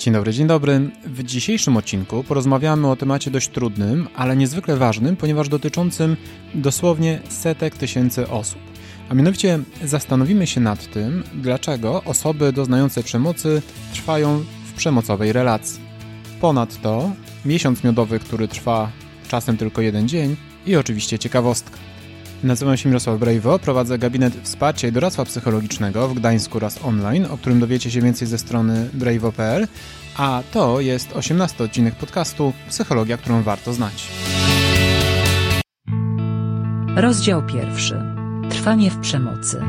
Dzień 0.00 0.14
dobry, 0.14 0.32
dzień 0.32 0.46
dobry. 0.46 0.90
W 1.04 1.22
dzisiejszym 1.22 1.76
odcinku 1.76 2.24
porozmawiamy 2.24 2.90
o 2.90 2.96
temacie 2.96 3.30
dość 3.30 3.48
trudnym, 3.48 4.08
ale 4.14 4.36
niezwykle 4.36 4.76
ważnym, 4.76 5.16
ponieważ 5.16 5.48
dotyczącym 5.48 6.16
dosłownie 6.54 7.20
setek 7.28 7.76
tysięcy 7.76 8.28
osób. 8.28 8.60
A 9.08 9.14
mianowicie 9.14 9.58
zastanowimy 9.84 10.46
się 10.46 10.60
nad 10.60 10.90
tym, 10.90 11.24
dlaczego 11.34 12.02
osoby 12.04 12.52
doznające 12.52 13.02
przemocy 13.02 13.62
trwają 13.92 14.44
w 14.66 14.72
przemocowej 14.72 15.32
relacji. 15.32 15.80
Ponadto 16.40 17.12
miesiąc 17.44 17.84
miodowy, 17.84 18.18
który 18.18 18.48
trwa 18.48 18.92
czasem 19.28 19.56
tylko 19.56 19.82
jeden 19.82 20.08
dzień 20.08 20.36
i 20.66 20.76
oczywiście 20.76 21.18
ciekawostka. 21.18 21.78
Nazywam 22.44 22.76
się 22.76 22.88
Mirosław 22.88 23.18
Brejwo, 23.18 23.58
prowadzę 23.58 23.98
gabinet 23.98 24.34
wsparcia 24.42 24.88
i 24.88 24.92
doradztwa 24.92 25.24
psychologicznego 25.24 26.08
w 26.08 26.14
Gdańsku 26.14 26.56
oraz 26.58 26.84
online, 26.84 27.26
o 27.30 27.36
którym 27.36 27.60
dowiecie 27.60 27.90
się 27.90 28.00
więcej 28.00 28.28
ze 28.28 28.38
strony 28.38 28.88
brejwo.pl, 28.92 29.68
a 30.16 30.42
to 30.52 30.80
jest 30.80 31.12
18 31.12 31.64
odcinek 31.64 31.94
podcastu 31.94 32.52
Psychologia, 32.68 33.16
którą 33.16 33.42
warto 33.42 33.72
znać. 33.72 34.08
Rozdział 36.96 37.46
pierwszy. 37.46 38.02
Trwanie 38.50 38.90
w 38.90 39.00
przemocy. 39.00 39.62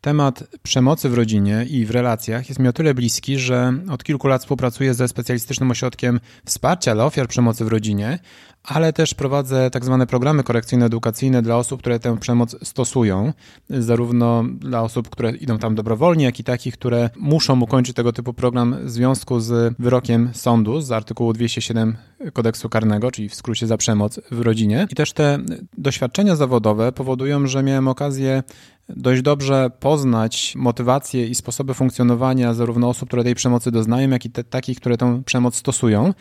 Temat 0.00 0.44
przemocy 0.62 1.08
w 1.08 1.14
rodzinie 1.14 1.66
i 1.70 1.86
w 1.86 1.90
relacjach 1.90 2.48
jest 2.48 2.60
mi 2.60 2.68
o 2.68 2.72
tyle 2.72 2.94
bliski, 2.94 3.38
że 3.38 3.72
od 3.90 4.04
kilku 4.04 4.28
lat 4.28 4.42
współpracuję 4.42 4.94
ze 4.94 5.08
specjalistycznym 5.08 5.70
ośrodkiem 5.70 6.20
wsparcia 6.44 6.94
dla 6.94 7.04
ofiar 7.04 7.28
przemocy 7.28 7.64
w 7.64 7.68
rodzinie, 7.68 8.18
ale 8.64 8.92
też 8.92 9.14
prowadzę 9.14 9.70
tak 9.70 9.84
zwane 9.84 10.06
programy 10.06 10.42
korekcyjno-edukacyjne 10.42 11.42
dla 11.42 11.56
osób, 11.56 11.80
które 11.80 11.98
tę 11.98 12.18
przemoc 12.18 12.56
stosują, 12.62 13.32
zarówno 13.70 14.44
dla 14.58 14.82
osób, 14.82 15.10
które 15.10 15.30
idą 15.30 15.58
tam 15.58 15.74
dobrowolnie, 15.74 16.24
jak 16.24 16.40
i 16.40 16.44
takich, 16.44 16.74
które 16.74 17.10
muszą 17.16 17.60
ukończyć 17.60 17.96
tego 17.96 18.12
typu 18.12 18.32
program 18.34 18.76
w 18.84 18.90
związku 18.90 19.40
z 19.40 19.74
wyrokiem 19.78 20.30
sądu 20.32 20.80
z 20.80 20.92
artykułu 20.92 21.32
207 21.32 21.96
kodeksu 22.32 22.68
karnego, 22.68 23.10
czyli 23.10 23.28
w 23.28 23.34
skrócie 23.34 23.66
za 23.66 23.76
przemoc 23.76 24.20
w 24.30 24.40
rodzinie. 24.40 24.86
I 24.90 24.94
też 24.94 25.12
te 25.12 25.38
doświadczenia 25.78 26.36
zawodowe 26.36 26.92
powodują, 26.92 27.46
że 27.46 27.62
miałem 27.62 27.88
okazję 27.88 28.42
dość 28.96 29.22
dobrze 29.22 29.70
poznać 29.80 30.52
motywacje 30.56 31.26
i 31.26 31.34
sposoby 31.34 31.74
funkcjonowania 31.74 32.54
zarówno 32.54 32.88
osób, 32.88 33.08
które 33.08 33.24
tej 33.24 33.34
przemocy 33.34 33.70
doznają, 33.70 34.10
jak 34.10 34.24
i 34.24 34.30
te, 34.30 34.44
takich, 34.44 34.80
które 34.80 34.96
tę 34.96 35.22
przemoc 35.24 35.56
stosują. 35.56 36.14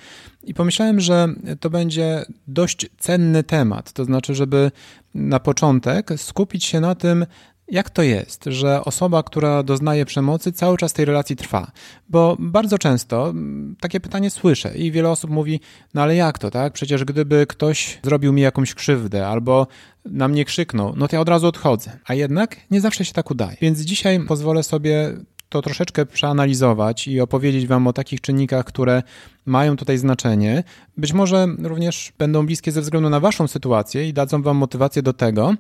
I 0.43 0.53
pomyślałem, 0.53 0.99
że 0.99 1.27
to 1.59 1.69
będzie 1.69 2.25
dość 2.47 2.89
cenny 2.97 3.43
temat. 3.43 3.93
To 3.93 4.05
znaczy, 4.05 4.35
żeby 4.35 4.71
na 5.13 5.39
początek 5.39 6.09
skupić 6.17 6.65
się 6.65 6.79
na 6.79 6.95
tym, 6.95 7.25
jak 7.71 7.89
to 7.89 8.01
jest, 8.03 8.43
że 8.47 8.83
osoba, 8.83 9.23
która 9.23 9.63
doznaje 9.63 10.05
przemocy, 10.05 10.51
cały 10.51 10.77
czas 10.77 10.93
tej 10.93 11.05
relacji 11.05 11.35
trwa? 11.35 11.71
Bo 12.09 12.37
bardzo 12.39 12.77
często 12.77 13.33
takie 13.79 13.99
pytanie 13.99 14.29
słyszę 14.29 14.77
i 14.77 14.91
wiele 14.91 15.09
osób 15.09 15.31
mówi: 15.31 15.59
No 15.93 16.01
ale 16.01 16.15
jak 16.15 16.39
to, 16.39 16.51
tak? 16.51 16.73
Przecież 16.73 17.03
gdyby 17.03 17.45
ktoś 17.47 17.99
zrobił 18.03 18.33
mi 18.33 18.41
jakąś 18.41 18.73
krzywdę 18.73 19.27
albo 19.27 19.67
na 20.05 20.27
mnie 20.27 20.45
krzyknął, 20.45 20.93
no 20.95 21.07
to 21.07 21.15
ja 21.15 21.21
od 21.21 21.29
razu 21.29 21.47
odchodzę. 21.47 21.99
A 22.05 22.13
jednak 22.13 22.55
nie 22.71 22.81
zawsze 22.81 23.05
się 23.05 23.13
tak 23.13 23.31
udaje. 23.31 23.57
Więc 23.61 23.79
dzisiaj 23.79 24.19
pozwolę 24.19 24.63
sobie 24.63 25.13
to 25.49 25.61
troszeczkę 25.61 26.05
przeanalizować 26.05 27.07
i 27.07 27.21
opowiedzieć 27.21 27.67
Wam 27.67 27.87
o 27.87 27.93
takich 27.93 28.21
czynnikach, 28.21 28.65
które 28.65 29.03
mają 29.45 29.75
tutaj 29.75 29.97
znaczenie. 29.97 30.63
Być 30.97 31.13
może 31.13 31.47
również 31.59 32.13
będą 32.17 32.45
bliskie 32.45 32.71
ze 32.71 32.81
względu 32.81 33.09
na 33.09 33.19
Waszą 33.19 33.47
sytuację 33.47 34.09
i 34.09 34.13
dadzą 34.13 34.41
Wam 34.41 34.57
motywację 34.57 35.01
do 35.01 35.13
tego, 35.13 35.53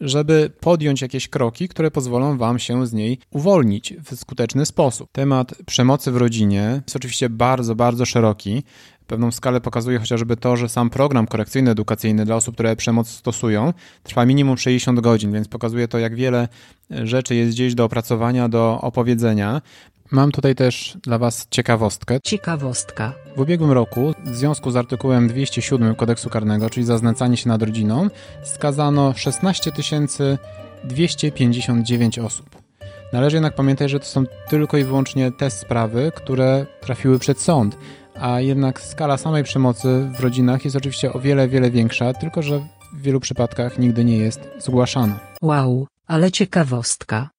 żeby 0.00 0.50
podjąć 0.60 1.02
jakieś 1.02 1.28
kroki, 1.28 1.68
które 1.68 1.90
pozwolą 1.90 2.38
Wam 2.38 2.58
się 2.58 2.86
z 2.86 2.92
niej 2.92 3.18
uwolnić 3.30 3.94
w 4.04 4.16
skuteczny 4.16 4.66
sposób. 4.66 5.08
Temat 5.12 5.54
przemocy 5.66 6.10
w 6.12 6.16
rodzinie 6.16 6.82
jest 6.86 6.96
oczywiście 6.96 7.28
bardzo, 7.30 7.74
bardzo 7.74 8.06
szeroki. 8.06 8.62
Pewną 9.06 9.32
skalę 9.32 9.60
pokazuje 9.60 9.98
chociażby 9.98 10.36
to, 10.36 10.56
że 10.56 10.68
sam 10.68 10.90
program 10.90 11.26
korekcyjny-edukacyjny 11.26 12.24
dla 12.24 12.36
osób, 12.36 12.54
które 12.54 12.76
przemoc 12.76 13.08
stosują, 13.08 13.72
trwa 14.02 14.26
minimum 14.26 14.58
60 14.58 15.00
godzin, 15.00 15.32
więc 15.32 15.48
pokazuje 15.48 15.88
to, 15.88 15.98
jak 15.98 16.14
wiele 16.14 16.48
rzeczy 16.90 17.34
jest 17.34 17.52
gdzieś 17.52 17.74
do 17.74 17.84
opracowania, 17.84 18.48
do 18.48 18.80
opowiedzenia. 18.80 19.62
Mam 20.10 20.32
tutaj 20.32 20.54
też 20.54 20.96
dla 21.02 21.18
Was 21.18 21.46
ciekawostkę. 21.50 22.18
Ciekawostka. 22.24 23.12
W 23.36 23.40
ubiegłym 23.40 23.72
roku, 23.72 24.14
w 24.24 24.36
związku 24.36 24.70
z 24.70 24.76
artykułem 24.76 25.28
207 25.28 25.94
kodeksu 25.94 26.30
karnego, 26.30 26.70
czyli 26.70 26.86
za 26.86 26.98
znęcanie 26.98 27.36
się 27.36 27.48
nad 27.48 27.62
rodziną, 27.62 28.08
skazano 28.44 29.14
16 29.16 29.70
259 30.84 32.18
osób. 32.18 32.64
Należy 33.12 33.36
jednak 33.36 33.54
pamiętać, 33.54 33.90
że 33.90 34.00
to 34.00 34.06
są 34.06 34.24
tylko 34.48 34.78
i 34.78 34.84
wyłącznie 34.84 35.32
te 35.32 35.50
sprawy, 35.50 36.12
które 36.16 36.66
trafiły 36.80 37.18
przed 37.18 37.40
sąd 37.40 37.76
a 38.20 38.40
jednak 38.40 38.80
skala 38.80 39.16
samej 39.16 39.44
przemocy 39.44 40.08
w 40.18 40.20
rodzinach 40.20 40.64
jest 40.64 40.76
oczywiście 40.76 41.12
o 41.12 41.20
wiele, 41.20 41.48
wiele 41.48 41.70
większa, 41.70 42.14
tylko 42.14 42.42
że 42.42 42.58
w 42.92 43.02
wielu 43.02 43.20
przypadkach 43.20 43.78
nigdy 43.78 44.04
nie 44.04 44.18
jest 44.18 44.40
zgłaszana. 44.58 45.20
Wow, 45.42 45.86
ale 46.06 46.30
ciekawostka. 46.30 47.30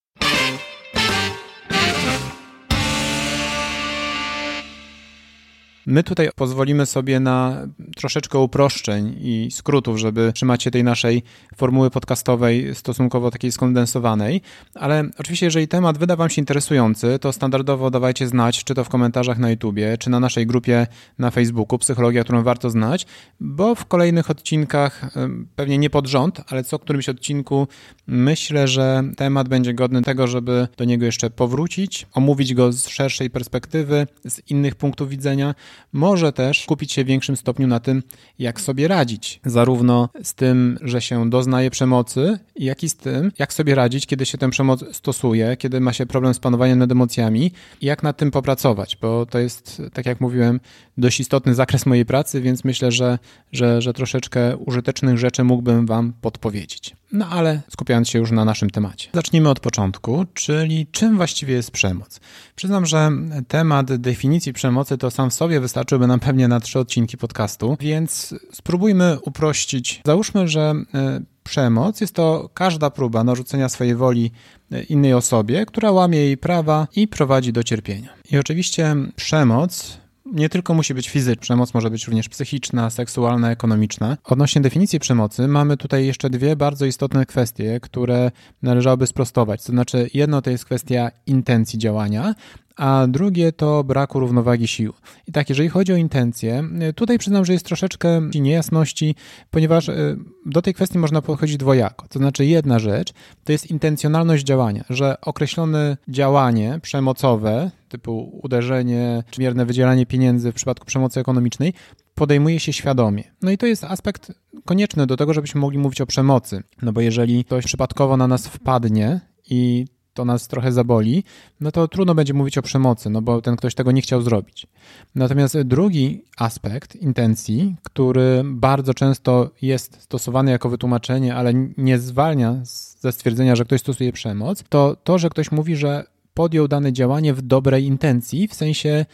My 5.88 6.04
tutaj 6.04 6.30
pozwolimy 6.36 6.86
sobie 6.86 7.20
na 7.20 7.68
troszeczkę 7.96 8.40
uproszczeń 8.40 9.16
i 9.22 9.50
skrótów, 9.52 9.98
żeby 9.98 10.32
trzymać 10.36 10.64
się 10.64 10.72
tej 10.72 10.84
naszej 10.84 11.24
formuły 11.56 11.90
podcastowej 11.90 12.76
stosunkowo 12.76 13.32
takiej 13.32 13.52
skondensowanej, 13.52 14.42
ale 14.76 15.10
oczywiście 15.18 15.46
jeżeli 15.46 15.68
temat 15.68 15.98
wyda 15.98 16.16
Wam 16.16 16.30
się 16.30 16.42
interesujący, 16.42 17.20
to 17.20 17.34
standardowo 17.34 17.92
dawajcie 17.92 18.28
znać, 18.28 18.64
czy 18.64 18.74
to 18.74 18.84
w 18.84 18.90
komentarzach 18.90 19.38
na 19.38 19.50
YouTubie, 19.50 19.98
czy 19.98 20.10
na 20.10 20.20
naszej 20.20 20.48
grupie 20.48 20.88
na 21.20 21.32
Facebooku 21.32 21.80
Psychologia, 21.80 22.24
którą 22.24 22.44
warto 22.44 22.70
znać, 22.70 23.06
bo 23.40 23.76
w 23.76 23.86
kolejnych 23.86 24.30
odcinkach, 24.30 25.12
pewnie 25.56 25.78
nie 25.78 25.90
pod 25.90 26.08
rząd, 26.08 26.42
ale 26.48 26.64
co 26.64 26.80
którymś 26.80 27.10
odcinku 27.10 27.68
myślę, 28.08 28.68
że 28.68 29.04
temat 29.18 29.50
będzie 29.50 29.74
godny 29.74 30.02
tego, 30.02 30.28
żeby 30.28 30.68
do 30.78 30.86
niego 30.86 31.06
jeszcze 31.06 31.30
powrócić, 31.30 32.08
omówić 32.14 32.54
go 32.54 32.72
z 32.72 32.88
szerszej 32.88 33.30
perspektywy, 33.30 34.08
z 34.26 34.42
innych 34.50 34.76
punktów 34.76 35.10
widzenia, 35.10 35.56
może 35.94 36.34
też 36.34 36.64
skupić 36.64 36.92
się 36.92 37.04
w 37.04 37.08
większym 37.08 37.38
stopniu 37.38 37.68
na 37.68 37.80
tym, 37.80 38.04
jak 38.40 38.62
sobie 38.62 38.88
radzić. 38.88 39.40
Zarówno 39.46 40.10
z 40.24 40.34
tym, 40.34 40.78
że 40.82 41.02
się 41.02 41.30
doznaje 41.30 41.70
przemocy, 41.70 42.40
jak 42.56 42.84
i 42.84 42.90
z 42.90 42.96
tym, 42.96 43.32
jak 43.40 43.54
sobie 43.54 43.76
radzić, 43.76 44.08
kiedy 44.08 44.26
się 44.26 44.38
tę 44.38 44.50
przemoc 44.50 44.96
stosuje, 44.96 45.58
kiedy 45.58 45.80
ma 45.80 45.94
się 45.94 46.06
problem 46.06 46.34
z 46.34 46.40
panowaniem 46.40 46.80
nad 46.80 46.92
emocjami 46.92 47.52
i 47.82 47.86
jak 47.86 48.04
nad 48.04 48.18
tym 48.18 48.32
popracować, 48.32 48.98
bo 49.02 49.26
to 49.26 49.40
jest, 49.40 49.82
tak 49.94 50.06
jak 50.06 50.22
mówiłem, 50.22 50.60
dość 50.98 51.20
istotny 51.20 51.56
zakres 51.56 51.86
mojej 51.86 52.06
pracy, 52.06 52.42
więc 52.42 52.64
myślę, 52.64 52.92
że, 52.92 53.20
że, 53.52 53.82
że 53.82 53.94
troszeczkę 53.94 54.58
użytecznych 54.58 55.18
rzeczy 55.18 55.44
mógłbym 55.44 55.86
Wam 55.86 56.14
podpowiedzieć. 56.22 56.96
No 57.16 57.28
ale 57.30 57.62
skupiając 57.70 58.10
się 58.10 58.20
już 58.20 58.32
na 58.32 58.46
naszym 58.46 58.70
temacie. 58.70 59.10
Zacznijmy 59.14 59.50
od 59.50 59.60
początku, 59.60 60.26
czyli 60.34 60.88
czym 60.92 61.18
właściwie 61.18 61.54
jest 61.54 61.72
przemoc. 61.72 62.20
Przyznam, 62.56 62.86
że 62.86 63.12
temat 63.48 63.96
definicji 63.96 64.54
przemocy 64.54 64.98
to 64.98 65.12
sam 65.12 65.30
w 65.30 65.34
sobie 65.34 65.60
wystarczyłby 65.60 66.08
nam 66.08 66.20
pewnie 66.20 66.48
na 66.48 66.60
trzy 66.60 66.80
odcinki 66.80 67.18
podcastu, 67.18 67.78
więc 67.80 68.36
spróbujmy 68.52 69.18
uprościć. 69.22 70.02
Załóżmy, 70.06 70.48
że 70.48 70.74
e, 70.94 71.22
przemoc 71.44 72.02
jest 72.02 72.16
to 72.16 72.50
każda 72.54 72.90
próba 72.90 73.24
narzucenia 73.24 73.70
swojej 73.70 73.96
woli 73.96 74.32
e, 74.72 74.84
innej 74.84 75.14
osobie, 75.14 75.66
która 75.66 75.92
łamie 75.92 76.18
jej 76.18 76.38
prawa 76.38 76.88
i 76.96 77.08
prowadzi 77.08 77.54
do 77.54 77.64
cierpienia. 77.64 78.10
I 78.32 78.38
oczywiście 78.38 78.96
przemoc 79.16 79.98
nie 80.26 80.50
tylko 80.50 80.74
musi 80.74 80.94
być 80.94 81.10
fizyczna, 81.10 81.42
przemoc 81.42 81.74
może 81.74 81.90
być 81.90 82.06
również 82.06 82.30
psychiczna, 82.30 82.90
seksualna, 82.90 83.52
ekonomiczna. 83.52 84.18
Odnośnie 84.24 84.62
definicji 84.62 85.00
przemocy 85.00 85.48
mamy 85.48 85.78
tutaj 85.78 86.06
jeszcze 86.06 86.30
dwie 86.30 86.56
bardzo 86.56 86.86
istotne 86.86 87.26
kwestie, 87.26 87.80
które 87.80 88.32
należałoby 88.62 89.08
sprostować. 89.08 89.64
To 89.64 89.72
znaczy, 89.72 90.10
jedno 90.14 90.42
to 90.42 90.50
jest 90.50 90.66
kwestia 90.66 91.12
intencji 91.26 91.80
działania, 91.80 92.36
a 92.76 93.08
drugie 93.08 93.52
to 93.52 93.84
braku 93.84 94.20
równowagi 94.20 94.68
sił. 94.68 94.94
I 95.28 95.32
tak, 95.32 95.50
jeżeli 95.50 95.70
chodzi 95.70 95.94
o 95.94 95.96
intencje, 95.96 96.64
tutaj 96.96 97.18
przyznam, 97.18 97.46
że 97.46 97.54
jest 97.54 97.66
troszeczkę 97.66 98.22
niejasności, 98.36 99.16
ponieważ 99.52 99.90
e, 99.90 100.16
do 100.46 100.62
tej 100.62 100.74
kwestii 100.74 100.98
można 100.98 101.22
podchodzić 101.22 101.58
dwojako. 101.58 102.08
To 102.08 102.20
znaczy, 102.20 102.46
jedna 102.46 102.80
rzecz 102.80 103.14
to 103.44 103.52
jest 103.52 103.72
intencjonalność 103.72 104.44
działania, 104.44 104.84
że 104.90 105.22
określone 105.22 105.98
działanie 106.08 106.80
przemocowe, 106.82 107.72
typu 107.90 108.40
uderzenie 108.44 109.24
czy 109.30 109.42
mierne 109.42 109.66
wydzielanie 109.66 110.06
pieniędzy 110.06 110.52
w 110.52 110.56
przypadku 110.56 110.86
przemocy 110.86 111.20
ekonomicznej, 111.20 111.74
podejmuje 112.16 112.60
się 112.60 112.74
świadomie. 112.74 113.24
No 113.42 113.52
i 113.52 113.58
to 113.58 113.66
jest 113.66 113.84
aspekt 113.84 114.32
konieczny 114.66 115.08
do 115.08 115.18
tego, 115.18 115.34
żebyśmy 115.34 115.62
mogli 115.62 115.78
mówić 115.78 116.02
o 116.02 116.06
przemocy. 116.06 116.64
No 116.82 116.94
bo 116.94 117.02
jeżeli 117.02 117.46
ktoś 117.46 117.66
przypadkowo 117.66 118.18
na 118.18 118.28
nas 118.28 118.48
wpadnie 118.48 119.20
i 119.50 119.86
to 120.16 120.26
nas 120.26 120.48
trochę 120.48 120.72
zaboli, 120.72 121.24
no 121.62 121.72
to 121.72 121.88
trudno 121.88 122.16
będzie 122.16 122.34
mówić 122.34 122.58
o 122.58 122.62
przemocy, 122.62 123.10
no 123.10 123.22
bo 123.22 123.42
ten 123.42 123.56
ktoś 123.56 123.76
tego 123.76 123.92
nie 123.92 124.02
chciał 124.02 124.22
zrobić. 124.22 124.68
Natomiast 125.16 125.62
drugi 125.62 126.24
aspekt 126.38 126.96
intencji, 126.96 127.76
który 127.84 128.42
bardzo 128.46 128.94
często 128.94 129.50
jest 129.62 130.02
stosowany 130.02 130.52
jako 130.52 130.70
wytłumaczenie, 130.70 131.36
ale 131.36 131.54
nie 131.78 132.00
zwalnia 132.00 132.56
ze 133.00 133.12
stwierdzenia, 133.12 133.56
że 133.56 133.66
ktoś 133.66 133.82
stosuje 133.82 134.12
przemoc, 134.12 134.64
to 134.70 134.98
to, 135.04 135.18
że 135.18 135.30
ktoś 135.30 135.52
mówi, 135.52 135.76
że 135.76 136.04
podjął 136.34 136.68
dane 136.68 136.94
działanie 136.94 137.34
w 137.34 137.42
dobrej 137.42 137.86
intencji, 137.86 138.48
w 138.48 138.54
sensie, 138.54 139.06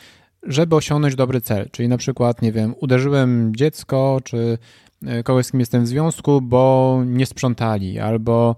żeby 0.44 0.76
osiągnąć 0.76 1.16
dobry 1.16 1.42
cel. 1.42 1.70
Czyli 1.72 1.88
na 1.88 1.98
przykład, 1.98 2.42
nie 2.42 2.52
wiem, 2.52 2.76
uderzyłem 2.80 3.56
dziecko, 3.56 4.20
czy 4.24 4.58
e, 5.06 5.24
kogoś, 5.24 5.46
z 5.46 5.52
kim 5.52 5.60
jestem 5.60 5.84
w 5.84 5.88
związku, 5.88 6.42
bo 6.42 7.02
nie 7.06 7.26
sprzątali, 7.26 8.00
albo 8.00 8.56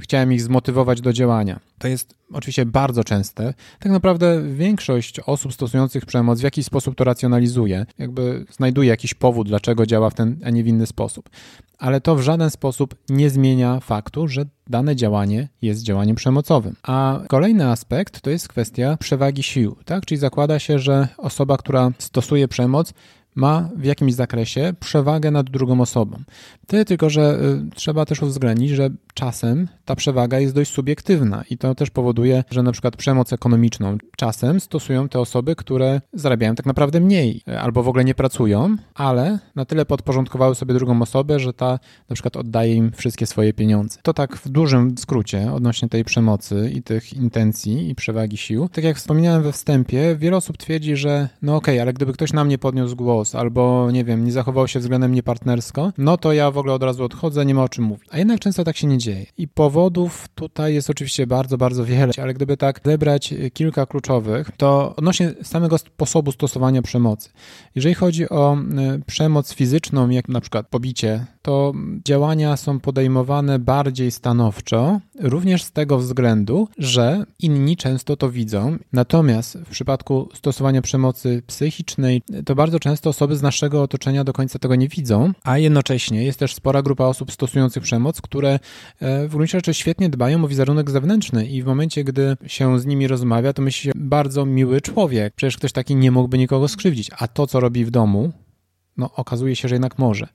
chciałem 0.00 0.32
ich 0.32 0.42
zmotywować 0.42 1.00
do 1.00 1.12
działania. 1.12 1.60
To 1.78 1.88
jest 1.88 2.14
oczywiście 2.32 2.66
bardzo 2.66 3.04
częste. 3.04 3.54
Tak 3.80 3.92
naprawdę 3.92 4.42
większość 4.54 5.20
osób 5.20 5.52
stosujących 5.54 6.06
przemoc 6.06 6.40
w 6.40 6.42
jakiś 6.42 6.66
sposób 6.66 6.94
to 6.94 7.04
racjonalizuje, 7.04 7.86
jakby 7.98 8.44
znajduje 8.50 8.88
jakiś 8.88 9.14
powód, 9.14 9.48
dlaczego 9.48 9.86
działa 9.86 10.10
w 10.10 10.14
ten, 10.14 10.36
a 10.44 10.50
nie 10.50 10.64
w 10.64 10.66
inny 10.66 10.86
sposób. 10.86 11.30
Ale 11.78 12.00
to 12.00 12.16
w 12.16 12.22
żaden 12.22 12.50
sposób 12.50 12.94
nie 13.08 13.30
zmienia 13.30 13.80
faktu, 13.80 14.28
że 14.28 14.44
dane 14.66 14.96
działanie 14.96 15.48
jest 15.62 15.82
działaniem 15.82 16.16
przemocowym. 16.16 16.76
A 16.82 17.20
kolejny 17.28 17.68
aspekt 17.68 18.20
to 18.20 18.30
jest 18.30 18.48
kwestia 18.48 18.96
przewagi 18.96 19.42
sił, 19.42 19.76
tak? 19.84 20.06
Czyli 20.06 20.18
zakłada 20.18 20.58
się, 20.58 20.78
że 20.78 21.08
osoba, 21.18 21.56
która 21.56 21.90
stosuje 21.98 22.48
przemoc, 22.48 22.92
ma 23.34 23.68
w 23.76 23.84
jakimś 23.84 24.14
zakresie 24.14 24.74
przewagę 24.80 25.30
nad 25.30 25.50
drugą 25.50 25.80
osobą. 25.80 26.18
Tyle 26.66 26.84
tylko, 26.84 27.10
że 27.10 27.38
y, 27.70 27.74
trzeba 27.74 28.06
też 28.06 28.22
uwzględnić, 28.22 28.70
że 28.70 28.90
czasem 29.14 29.68
ta 29.84 29.96
przewaga 29.96 30.38
jest 30.38 30.54
dość 30.54 30.72
subiektywna 30.72 31.44
i 31.50 31.58
to 31.58 31.74
też 31.74 31.90
powoduje, 31.90 32.44
że 32.50 32.62
na 32.62 32.72
przykład 32.72 32.96
przemoc 32.96 33.32
ekonomiczną 33.32 33.98
czasem 34.16 34.60
stosują 34.60 35.08
te 35.08 35.20
osoby, 35.20 35.56
które 35.56 36.00
zarabiają 36.12 36.54
tak 36.54 36.66
naprawdę 36.66 37.00
mniej 37.00 37.42
albo 37.60 37.82
w 37.82 37.88
ogóle 37.88 38.04
nie 38.04 38.14
pracują, 38.14 38.76
ale 38.94 39.38
na 39.54 39.64
tyle 39.64 39.86
podporządkowały 39.86 40.54
sobie 40.54 40.74
drugą 40.74 41.02
osobę, 41.02 41.40
że 41.40 41.52
ta 41.52 41.78
na 42.08 42.14
przykład 42.14 42.36
oddaje 42.36 42.74
im 42.74 42.92
wszystkie 42.92 43.26
swoje 43.26 43.52
pieniądze. 43.52 43.98
To 44.02 44.14
tak 44.14 44.36
w 44.36 44.48
dużym 44.48 44.98
skrócie 44.98 45.52
odnośnie 45.52 45.88
tej 45.88 46.04
przemocy 46.04 46.70
i 46.74 46.82
tych 46.82 47.12
intencji 47.12 47.90
i 47.90 47.94
przewagi 47.94 48.36
sił. 48.36 48.68
Tak 48.68 48.84
jak 48.84 48.96
wspominałem 48.96 49.42
we 49.42 49.52
wstępie, 49.52 50.16
wiele 50.16 50.36
osób 50.36 50.56
twierdzi, 50.56 50.96
że 50.96 51.28
no 51.42 51.56
okej, 51.56 51.74
okay, 51.74 51.82
ale 51.82 51.92
gdyby 51.92 52.12
ktoś 52.12 52.32
na 52.32 52.44
mnie 52.44 52.58
podniósł 52.58 52.96
albo 53.34 53.90
nie 53.90 54.04
wiem, 54.04 54.24
nie 54.24 54.32
zachował 54.32 54.68
się 54.68 54.80
względem 54.80 55.10
mnie 55.10 55.22
partnersko, 55.22 55.92
no 55.98 56.16
to 56.16 56.32
ja 56.32 56.50
w 56.50 56.58
ogóle 56.58 56.74
od 56.74 56.82
razu 56.82 57.04
odchodzę, 57.04 57.46
nie 57.46 57.54
ma 57.54 57.62
o 57.62 57.68
czym 57.68 57.84
mówić. 57.84 58.08
A 58.10 58.18
jednak 58.18 58.40
często 58.40 58.64
tak 58.64 58.76
się 58.76 58.86
nie 58.86 58.98
dzieje. 58.98 59.26
I 59.38 59.48
powodów 59.48 60.28
tutaj 60.34 60.74
jest 60.74 60.90
oczywiście 60.90 61.26
bardzo, 61.26 61.58
bardzo 61.58 61.84
wiele, 61.84 62.12
ale 62.22 62.34
gdyby 62.34 62.56
tak 62.56 62.80
zebrać 62.84 63.34
kilka 63.52 63.86
kluczowych, 63.86 64.50
to 64.56 64.94
odnośnie 64.96 65.34
samego 65.42 65.78
sposobu 65.78 66.32
stosowania 66.32 66.82
przemocy. 66.82 67.30
Jeżeli 67.74 67.94
chodzi 67.94 68.28
o 68.28 68.56
y, 68.98 69.02
przemoc 69.06 69.54
fizyczną, 69.54 70.08
jak 70.08 70.28
na 70.28 70.40
przykład 70.40 70.68
pobicie, 70.68 71.26
to 71.42 71.72
działania 72.04 72.56
są 72.56 72.80
podejmowane 72.80 73.58
bardziej 73.58 74.10
stanowczo, 74.10 75.00
również 75.20 75.62
z 75.62 75.72
tego 75.72 75.98
względu, 75.98 76.68
że 76.78 77.24
inni 77.38 77.76
często 77.76 78.16
to 78.16 78.30
widzą. 78.30 78.76
Natomiast 78.92 79.58
w 79.58 79.70
przypadku 79.70 80.28
stosowania 80.34 80.82
przemocy 80.82 81.42
psychicznej, 81.46 82.22
to 82.44 82.54
bardzo 82.54 82.80
często 82.80 83.10
osoby 83.10 83.36
z 83.36 83.42
naszego 83.42 83.82
otoczenia 83.82 84.24
do 84.24 84.32
końca 84.32 84.58
tego 84.58 84.74
nie 84.74 84.88
widzą, 84.88 85.32
a 85.44 85.58
jednocześnie 85.58 86.24
jest 86.24 86.38
też 86.38 86.54
spora 86.54 86.82
grupa 86.82 87.04
osób 87.04 87.32
stosujących 87.32 87.82
przemoc, 87.82 88.20
które 88.20 88.58
e, 89.00 89.28
w 89.28 89.30
gruncie 89.30 89.58
rzeczy 89.58 89.74
świetnie 89.74 90.08
dbają 90.08 90.44
o 90.44 90.48
wizerunek 90.48 90.90
zewnętrzny 90.90 91.46
i 91.46 91.62
w 91.62 91.66
momencie, 91.66 92.04
gdy 92.04 92.36
się 92.46 92.80
z 92.80 92.86
nimi 92.86 93.06
rozmawia, 93.06 93.52
to 93.52 93.62
myśli 93.62 93.82
się 93.82 93.92
bardzo 93.94 94.46
miły 94.46 94.80
człowiek. 94.80 95.34
Przecież 95.34 95.56
ktoś 95.56 95.72
taki 95.72 95.96
nie 95.96 96.10
mógłby 96.10 96.38
nikogo 96.38 96.68
skrzywdzić, 96.68 97.10
a 97.18 97.28
to, 97.28 97.46
co 97.46 97.60
robi 97.60 97.84
w 97.84 97.90
domu, 97.90 98.32
no, 98.96 99.10
okazuje 99.14 99.56
się, 99.56 99.68
że 99.68 99.74
jednak 99.74 99.98
może. 99.98 100.28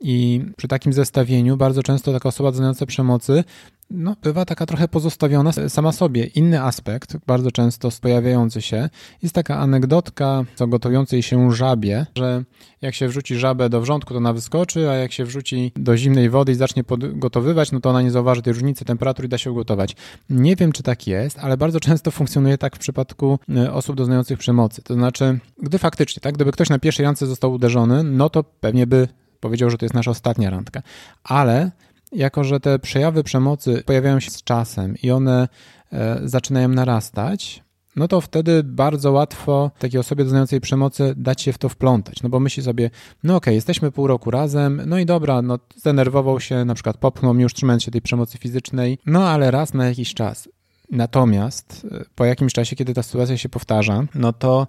I 0.00 0.44
przy 0.56 0.68
takim 0.68 0.92
zestawieniu 0.92 1.56
bardzo 1.56 1.82
często 1.82 2.12
taka 2.12 2.28
osoba 2.28 2.50
doznająca 2.50 2.86
przemocy 2.86 3.44
no, 3.90 4.16
bywa 4.22 4.44
taka 4.44 4.66
trochę 4.66 4.88
pozostawiona 4.88 5.52
sama 5.52 5.92
sobie. 5.92 6.24
Inny 6.24 6.62
aspekt, 6.62 7.16
bardzo 7.26 7.50
często 7.50 7.88
pojawiający 8.00 8.62
się, 8.62 8.88
jest 9.22 9.34
taka 9.34 9.58
anegdotka 9.58 10.44
o 10.60 10.66
gotującej 10.66 11.22
się 11.22 11.52
żabie, 11.52 12.06
że 12.16 12.44
jak 12.82 12.94
się 12.94 13.08
wrzuci 13.08 13.36
żabę 13.36 13.68
do 13.68 13.80
wrzątku, 13.80 14.14
to 14.14 14.18
ona 14.18 14.32
wyskoczy, 14.32 14.90
a 14.90 14.94
jak 14.94 15.12
się 15.12 15.24
wrzuci 15.24 15.72
do 15.76 15.96
zimnej 15.96 16.30
wody 16.30 16.52
i 16.52 16.54
zacznie 16.54 16.84
gotowywać, 17.12 17.72
no 17.72 17.80
to 17.80 17.90
ona 17.90 18.02
nie 18.02 18.10
zauważy 18.10 18.42
tej 18.42 18.52
różnicy 18.52 18.84
temperatury 18.84 19.26
i 19.26 19.28
da 19.28 19.38
się 19.38 19.52
ugotować. 19.52 19.96
Nie 20.30 20.56
wiem, 20.56 20.72
czy 20.72 20.82
tak 20.82 21.06
jest, 21.06 21.38
ale 21.38 21.56
bardzo 21.56 21.80
często 21.80 22.10
funkcjonuje 22.10 22.58
tak 22.58 22.76
w 22.76 22.78
przypadku 22.78 23.38
y, 23.56 23.72
osób 23.72 23.96
doznających 23.96 24.38
przemocy. 24.38 24.82
To 24.82 24.94
znaczy, 24.94 25.38
gdy 25.62 25.78
faktycznie, 25.78 26.20
tak, 26.20 26.34
gdyby 26.34 26.52
ktoś 26.52 26.68
na 26.68 26.78
pierwszej 26.78 27.04
randce 27.04 27.26
został 27.26 27.52
uderzony, 27.52 28.04
no 28.04 28.30
to 28.30 28.44
pewnie 28.44 28.86
by 28.86 29.08
powiedział, 29.40 29.70
że 29.70 29.78
to 29.78 29.84
jest 29.84 29.94
nasza 29.94 30.10
ostatnia 30.10 30.50
randka. 30.50 30.82
Ale 31.24 31.70
jako, 32.12 32.44
że 32.44 32.60
te 32.60 32.78
przejawy 32.78 33.24
przemocy 33.24 33.82
pojawiają 33.86 34.20
się 34.20 34.30
z 34.30 34.42
czasem 34.42 34.96
i 35.02 35.10
one 35.10 35.48
e, 35.92 36.20
zaczynają 36.24 36.68
narastać, 36.68 37.62
no 37.96 38.08
to 38.08 38.20
wtedy 38.20 38.62
bardzo 38.64 39.12
łatwo 39.12 39.70
takiej 39.78 40.00
osobie 40.00 40.24
doznającej 40.24 40.60
przemocy 40.60 41.14
dać 41.16 41.42
się 41.42 41.52
w 41.52 41.58
to 41.58 41.68
wplątać, 41.68 42.22
no 42.22 42.28
bo 42.28 42.40
myśli 42.40 42.62
sobie, 42.62 42.90
no 43.24 43.36
okej, 43.36 43.44
okay, 43.44 43.54
jesteśmy 43.54 43.90
pół 43.92 44.06
roku 44.06 44.30
razem, 44.30 44.82
no 44.86 44.98
i 44.98 45.06
dobra, 45.06 45.42
no 45.42 45.58
zdenerwował 45.76 46.40
się, 46.40 46.64
na 46.64 46.74
przykład 46.74 46.96
popchnął 46.96 47.34
mnie 47.34 47.42
już 47.42 47.54
trzymając 47.54 47.82
się 47.82 47.90
tej 47.90 48.02
przemocy 48.02 48.38
fizycznej, 48.38 48.98
no 49.06 49.28
ale 49.28 49.50
raz 49.50 49.74
na 49.74 49.88
jakiś 49.88 50.14
czas. 50.14 50.48
Natomiast 50.90 51.86
e, 51.92 52.04
po 52.14 52.24
jakimś 52.24 52.52
czasie, 52.52 52.76
kiedy 52.76 52.94
ta 52.94 53.02
sytuacja 53.02 53.36
się 53.36 53.48
powtarza, 53.48 54.04
no 54.14 54.32
to 54.32 54.66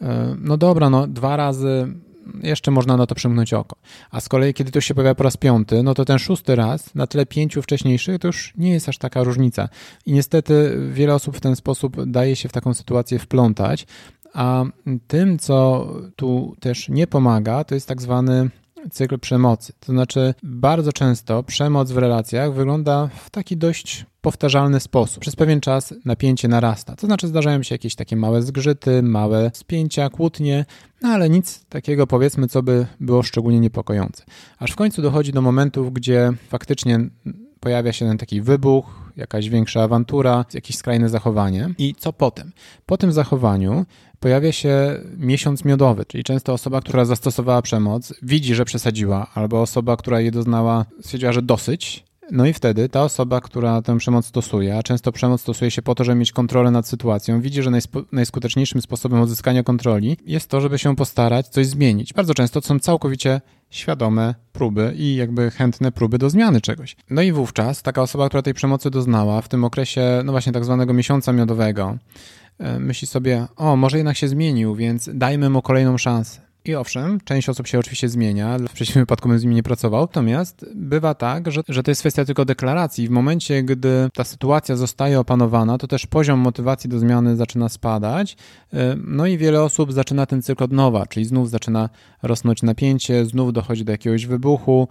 e, 0.00 0.36
no 0.38 0.56
dobra, 0.56 0.90
no 0.90 1.06
dwa 1.06 1.36
razy 1.36 1.94
jeszcze 2.42 2.70
można 2.70 2.96
na 2.96 3.06
to 3.06 3.14
przymknąć 3.14 3.54
oko. 3.54 3.76
A 4.10 4.20
z 4.20 4.28
kolei, 4.28 4.54
kiedy 4.54 4.70
to 4.70 4.80
się 4.80 4.94
pojawia 4.94 5.14
po 5.14 5.24
raz 5.24 5.36
piąty, 5.36 5.82
no 5.82 5.94
to 5.94 6.04
ten 6.04 6.18
szósty 6.18 6.56
raz 6.56 6.94
na 6.94 7.06
tle 7.06 7.26
pięciu 7.26 7.62
wcześniejszych 7.62 8.18
to 8.18 8.28
już 8.28 8.52
nie 8.56 8.72
jest 8.72 8.88
aż 8.88 8.98
taka 8.98 9.22
różnica. 9.22 9.68
I 10.06 10.12
niestety 10.12 10.78
wiele 10.92 11.14
osób 11.14 11.36
w 11.36 11.40
ten 11.40 11.56
sposób 11.56 12.04
daje 12.04 12.36
się 12.36 12.48
w 12.48 12.52
taką 12.52 12.74
sytuację 12.74 13.18
wplątać, 13.18 13.86
a 14.34 14.64
tym, 15.06 15.38
co 15.38 15.88
tu 16.16 16.56
też 16.60 16.88
nie 16.88 17.06
pomaga, 17.06 17.64
to 17.64 17.74
jest 17.74 17.88
tak 17.88 18.02
zwany 18.02 18.50
cykl 18.90 19.18
przemocy. 19.18 19.72
To 19.80 19.92
znaczy, 19.92 20.34
bardzo 20.42 20.92
często 20.92 21.42
przemoc 21.42 21.90
w 21.90 21.98
relacjach 21.98 22.54
wygląda 22.54 23.08
w 23.24 23.30
taki 23.30 23.56
dość 23.56 24.06
powtarzalny 24.20 24.80
sposób. 24.80 25.20
Przez 25.20 25.36
pewien 25.36 25.60
czas 25.60 25.94
napięcie 26.04 26.48
narasta. 26.48 26.96
To 26.96 27.06
znaczy, 27.06 27.28
zdarzają 27.28 27.62
się 27.62 27.74
jakieś 27.74 27.94
takie 27.94 28.16
małe 28.16 28.42
zgrzyty, 28.42 29.02
małe 29.02 29.50
spięcia, 29.54 30.10
kłótnie, 30.10 30.64
no 31.02 31.08
ale 31.08 31.30
nic 31.30 31.64
takiego, 31.64 32.06
powiedzmy, 32.06 32.48
co 32.48 32.62
by 32.62 32.86
było 33.00 33.22
szczególnie 33.22 33.60
niepokojące. 33.60 34.24
Aż 34.58 34.70
w 34.70 34.76
końcu 34.76 35.02
dochodzi 35.02 35.32
do 35.32 35.42
momentów, 35.42 35.92
gdzie 35.92 36.32
faktycznie 36.48 36.98
pojawia 37.60 37.92
się 37.92 38.06
ten 38.06 38.18
taki 38.18 38.40
wybuch, 38.40 39.03
jakaś 39.16 39.48
większa 39.48 39.82
awantura, 39.82 40.44
jakieś 40.54 40.76
skrajne 40.76 41.08
zachowanie. 41.08 41.74
I 41.78 41.94
co 41.94 42.12
potem? 42.12 42.52
Po 42.86 42.96
tym 42.96 43.12
zachowaniu 43.12 43.86
pojawia 44.20 44.52
się 44.52 45.00
miesiąc 45.16 45.64
miodowy, 45.64 46.04
czyli 46.04 46.24
często 46.24 46.52
osoba, 46.52 46.80
która 46.80 47.04
zastosowała 47.04 47.62
przemoc, 47.62 48.14
widzi, 48.22 48.54
że 48.54 48.64
przesadziła, 48.64 49.26
albo 49.34 49.62
osoba, 49.62 49.96
która 49.96 50.20
je 50.20 50.30
doznała, 50.30 50.84
stwierdziła, 51.00 51.32
że 51.32 51.42
dosyć. 51.42 52.04
No 52.30 52.46
i 52.46 52.52
wtedy 52.52 52.88
ta 52.88 53.02
osoba, 53.02 53.40
która 53.40 53.82
tę 53.82 53.98
przemoc 53.98 54.26
stosuje, 54.26 54.78
a 54.78 54.82
często 54.82 55.12
przemoc 55.12 55.40
stosuje 55.40 55.70
się 55.70 55.82
po 55.82 55.94
to, 55.94 56.04
żeby 56.04 56.18
mieć 56.18 56.32
kontrolę 56.32 56.70
nad 56.70 56.88
sytuacją, 56.88 57.40
widzi, 57.40 57.62
że 57.62 57.70
najskuteczniejszym 58.12 58.82
sposobem 58.82 59.20
uzyskania 59.20 59.62
kontroli 59.62 60.16
jest 60.26 60.50
to, 60.50 60.60
żeby 60.60 60.78
się 60.78 60.96
postarać 60.96 61.48
coś 61.48 61.66
zmienić. 61.66 62.12
Bardzo 62.12 62.34
często 62.34 62.60
to 62.60 62.66
są 62.66 62.78
całkowicie 62.78 63.40
świadome 63.70 64.34
próby 64.52 64.94
i 64.96 65.16
jakby 65.16 65.50
chętne 65.50 65.92
próby 65.92 66.18
do 66.18 66.30
zmiany 66.30 66.60
czegoś. 66.60 66.96
No 67.10 67.22
i 67.22 67.32
wówczas 67.32 67.82
taka 67.82 68.02
osoba, 68.02 68.28
która 68.28 68.42
tej 68.42 68.54
przemocy 68.54 68.90
doznała 68.90 69.42
w 69.42 69.48
tym 69.48 69.64
okresie, 69.64 70.22
no 70.24 70.32
właśnie 70.32 70.52
tak 70.52 70.64
zwanego 70.64 70.92
miesiąca 70.92 71.32
miodowego, 71.32 71.98
E, 72.58 72.78
myśli 72.78 73.08
sobie, 73.08 73.46
o, 73.56 73.76
może 73.76 73.96
jednak 73.96 74.16
się 74.16 74.28
zmienił, 74.28 74.74
więc 74.74 75.10
dajmy 75.14 75.50
mu 75.50 75.62
kolejną 75.62 75.98
szansę. 75.98 76.40
I 76.66 76.74
owszem, 76.74 77.20
część 77.24 77.48
osób 77.48 77.66
się 77.66 77.78
oczywiście 77.78 78.08
zmienia, 78.08 78.58
w 78.58 78.72
przeciwnym 78.72 79.02
wypadku 79.02 79.28
bym 79.28 79.38
z 79.38 79.42
nimi 79.42 79.54
nie 79.54 79.62
pracował, 79.62 80.00
natomiast 80.00 80.66
bywa 80.74 81.14
tak, 81.14 81.50
że, 81.50 81.62
że 81.68 81.82
to 81.82 81.90
jest 81.90 82.00
kwestia 82.00 82.24
tylko 82.24 82.44
deklaracji. 82.44 83.08
W 83.08 83.10
momencie, 83.10 83.62
gdy 83.62 84.08
ta 84.14 84.24
sytuacja 84.24 84.76
zostaje 84.76 85.20
opanowana, 85.20 85.78
to 85.78 85.86
też 85.86 86.06
poziom 86.06 86.40
motywacji 86.40 86.90
do 86.90 86.98
zmiany 86.98 87.36
zaczyna 87.36 87.68
spadać, 87.68 88.36
e, 88.72 88.96
no 89.06 89.26
i 89.26 89.38
wiele 89.38 89.62
osób 89.62 89.92
zaczyna 89.92 90.26
ten 90.26 90.42
cykl 90.42 90.64
od 90.64 90.72
nowa, 90.72 91.06
czyli 91.06 91.26
znów 91.26 91.50
zaczyna 91.50 91.88
rosnąć 92.22 92.62
napięcie, 92.62 93.26
znów 93.26 93.52
dochodzi 93.52 93.84
do 93.84 93.92
jakiegoś 93.92 94.26
wybuchu, 94.26 94.88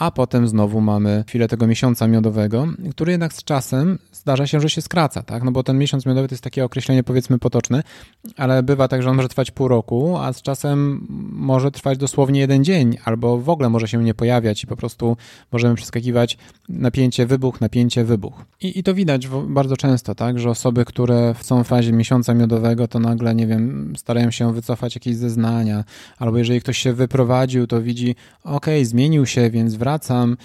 a 0.00 0.10
potem 0.10 0.48
znowu 0.48 0.80
mamy 0.80 1.24
chwilę 1.28 1.48
tego 1.48 1.66
miesiąca 1.66 2.06
miodowego, 2.08 2.66
który 2.90 3.12
jednak 3.12 3.32
z 3.32 3.44
czasem 3.44 3.98
zdarza 4.12 4.46
się, 4.46 4.60
że 4.60 4.70
się 4.70 4.82
skraca, 4.82 5.22
tak? 5.22 5.42
No 5.42 5.52
bo 5.52 5.62
ten 5.62 5.78
miesiąc 5.78 6.06
miodowy 6.06 6.28
to 6.28 6.34
jest 6.34 6.44
takie 6.44 6.64
określenie 6.64 7.02
powiedzmy 7.02 7.38
potoczne, 7.38 7.82
ale 8.36 8.62
bywa 8.62 8.88
tak, 8.88 9.02
że 9.02 9.10
on 9.10 9.16
może 9.16 9.28
trwać 9.28 9.50
pół 9.50 9.68
roku, 9.68 10.16
a 10.18 10.32
z 10.32 10.42
czasem 10.42 11.06
może 11.32 11.70
trwać 11.70 11.98
dosłownie 11.98 12.40
jeden 12.40 12.64
dzień, 12.64 12.96
albo 13.04 13.38
w 13.38 13.48
ogóle 13.48 13.68
może 13.68 13.88
się 13.88 14.04
nie 14.04 14.14
pojawiać 14.14 14.64
i 14.64 14.66
po 14.66 14.76
prostu 14.76 15.16
możemy 15.52 15.74
przeskakiwać 15.74 16.38
napięcie, 16.68 17.26
wybuch, 17.26 17.60
napięcie, 17.60 18.04
wybuch. 18.04 18.44
I, 18.60 18.78
i 18.78 18.82
to 18.82 18.94
widać 18.94 19.28
bardzo 19.28 19.76
często, 19.76 20.14
tak? 20.14 20.38
Że 20.38 20.50
osoby, 20.50 20.84
które 20.84 21.34
są 21.40 21.64
w 21.64 21.66
fazie 21.66 21.92
miesiąca 21.92 22.34
miodowego, 22.34 22.88
to 22.88 22.98
nagle, 22.98 23.34
nie 23.34 23.46
wiem, 23.46 23.92
starają 23.96 24.30
się 24.30 24.54
wycofać 24.54 24.94
jakieś 24.94 25.16
zeznania, 25.16 25.84
albo 26.18 26.38
jeżeli 26.38 26.60
ktoś 26.60 26.78
się 26.78 26.92
wyprowadził, 26.92 27.66
to 27.66 27.82
widzi, 27.82 28.14
okej, 28.44 28.56
okay, 28.56 28.86
zmienił 28.86 29.26
się, 29.26 29.50
więc 29.50 29.74
wraca 29.74 29.89
wracam. 29.90 30.36